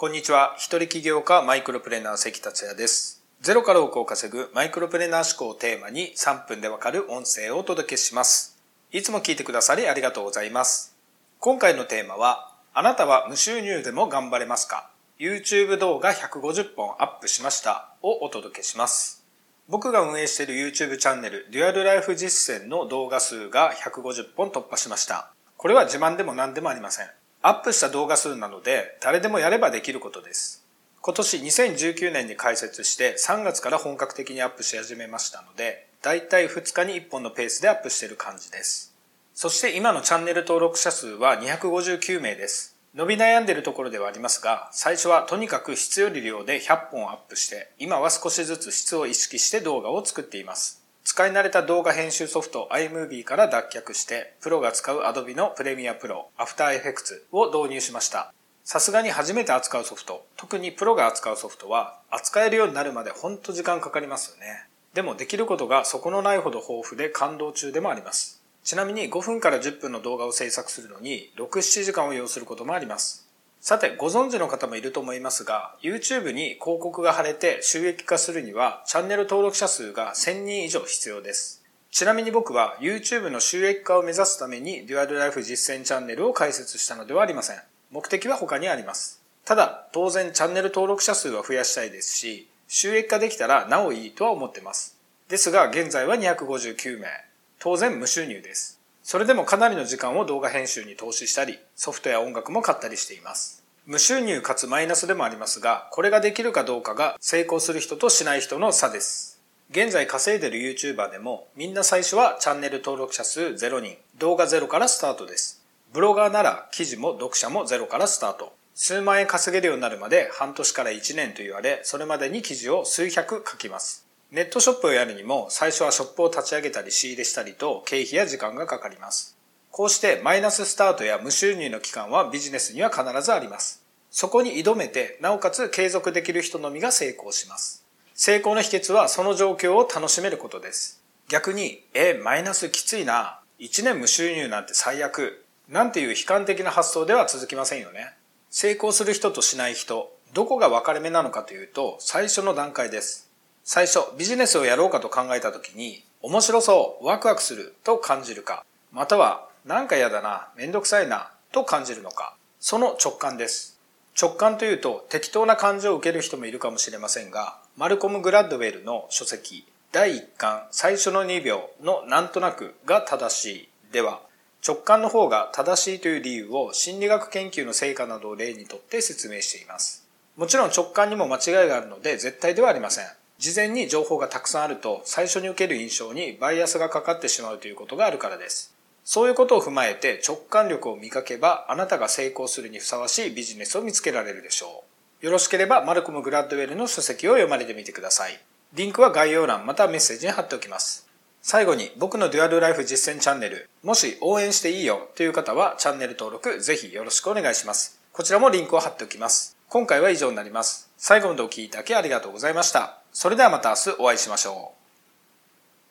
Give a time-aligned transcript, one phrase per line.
[0.00, 0.54] こんにちは。
[0.56, 3.24] 一人起業家マイクロプレーナー関達也です。
[3.40, 8.56] ゼロから多くを稼ぐマイクロプレーナー思考をテーマに3分でわかる音声をお届けします。
[8.92, 10.94] いつも聞いてくださりありがとうございます。
[11.40, 14.88] 今回のテーマは、あなたは無収入でも頑張れますか
[15.18, 19.26] ?YouTube 動画150本アップしましたをお届けします。
[19.68, 25.32] 僕が運営している YouTube チャンネルデュアルライフ実践の動画数が150本突破しました。
[25.56, 27.08] これは自慢でも何でもありません。
[27.40, 30.64] アップした動画数なので誰でもやればできることです。
[31.00, 38.92] 今年2019年に開設して3月から本格的にアップし始めましたので、だいたい2日に1本のペースでアップしている感じです。
[39.34, 42.76] そして今のチャンネル登録者数は259名です。
[42.94, 50.82] 伸び悩んでいるところではありますが、最初はとにかく質より量で100本アップして、今は少しずつ質を意識して動画を作っています。
[51.10, 58.34] 使い慣れた動画編集ソフト iMovie から脱却して、プロが使う Adobe のプレミアプロ、After Effects を導入しました。
[58.62, 64.66] さすがに初めて扱うソフト、特にプロが扱うソフトは、扱えるようになるまでほんと時間かかりますよね。
[64.92, 68.42] でもできることがそこのないほど豊富で感動中でもあります。
[68.62, 73.27] ちなみに5分から10分の動画を制作するのに6、7時間を要することもあります。
[73.60, 81.64] さて、ご存知の方もいると思いますが、YouTube に広告が貼れて収益化するには、チャンネル登録者数が1000人以上必要です。
[81.90, 87.56] ちなみに僕は YouTube の収益化を目指すためにデュアルライフ実践チャンネルを開設したのではありません。
[87.90, 89.22] 目的は他にあります。
[89.44, 94.96] ただ、当然チャンネル登録者数は増やしたいですし、収益化できたらなおいいとは思ってます。
[95.28, 97.08] ですが、現在は259名。
[97.58, 98.77] 当然無収入です。
[99.08, 103.64] それでもかなりの時間を動画編集に投資したり、ソフトや音楽も買ったりしています。
[103.86, 109.40] 無収入かつマイナスでもありますが、これができるかどうかが成功する人としない人の差です。
[109.70, 115.64] 現在稼いでる YouTuber でも、みんな最初はチャンネル登録者数0人、動画0からスタートです。
[115.94, 118.52] ブロガーなら記事も読者も0からスタート。
[118.74, 124.07] 数万円稼げるようになるまで半年から1年と言われ、それまでに記事を数百書きます。
[124.30, 129.38] ネットショップをやるにも最初はショップを立ち上げたり仕入れしたりと経費や時間がかかります。
[129.70, 133.84] こうしてマイナススタートや無収入の期間はビジネスには必ずあります。
[134.10, 137.84] そこに挑めて、なおかつ継続できる人のみが成功します。
[138.14, 141.02] 成功の秘訣はその状況を楽しめることです。
[141.28, 148.14] 逆に、え、マイナスきついな、1年無収入なんて最悪、なんていう悲観的な発想では続きませんよね。
[148.50, 153.27] 成功する人としない人、どこが分かれ目なのかというと、最初の段階です。
[153.70, 163.78] 最初、ビジネスをやろうかと考えた時に、面白そう、ワクワクすると感じるか、または、なんか嫌だな、めんどくさいな、と感じるのか、その直感です。
[164.18, 174.22] 直感というと適当な感情を受ける人もいるかもしれませんが、マルコム・グラッドウェルの書籍、第1巻最初の2秒のなんとなくが正しいでは、
[174.66, 180.08] 直感の方が正しいという理由を心理学研究の成果などを例にとって説明しています。
[180.38, 183.06] もちろん直感にも間違いがあるので絶対ではありません。
[183.38, 188.74] 事前に情報がたくさんあると最初に受ける印象にバイアスがかかってしまうということがあるからです。
[189.04, 194.84] そういうことを踏まえて直感力を磨けばあなたが成功するにふさわしいビジネスを見つけられるでしょ
[195.22, 195.24] う。
[195.24, 198.40] よろしければマルコム・グラッドウェルの書籍を読まれてみてください。
[198.74, 201.08] リンクは概要欄またメッセージに貼っておきます。
[201.40, 208.00] 最後に僕のデュアルライフ実践チャンネル、もし応援していいよという方はチャンネル登録ぜひよろしくお願いします。
[208.12, 209.56] こちらもリンクを貼っておきます。
[209.68, 210.90] 今回は以上になります。
[210.98, 212.97] 最後までお聴きいただきありがとうございました。
[213.18, 214.77] それではまた明日お会いしましょう。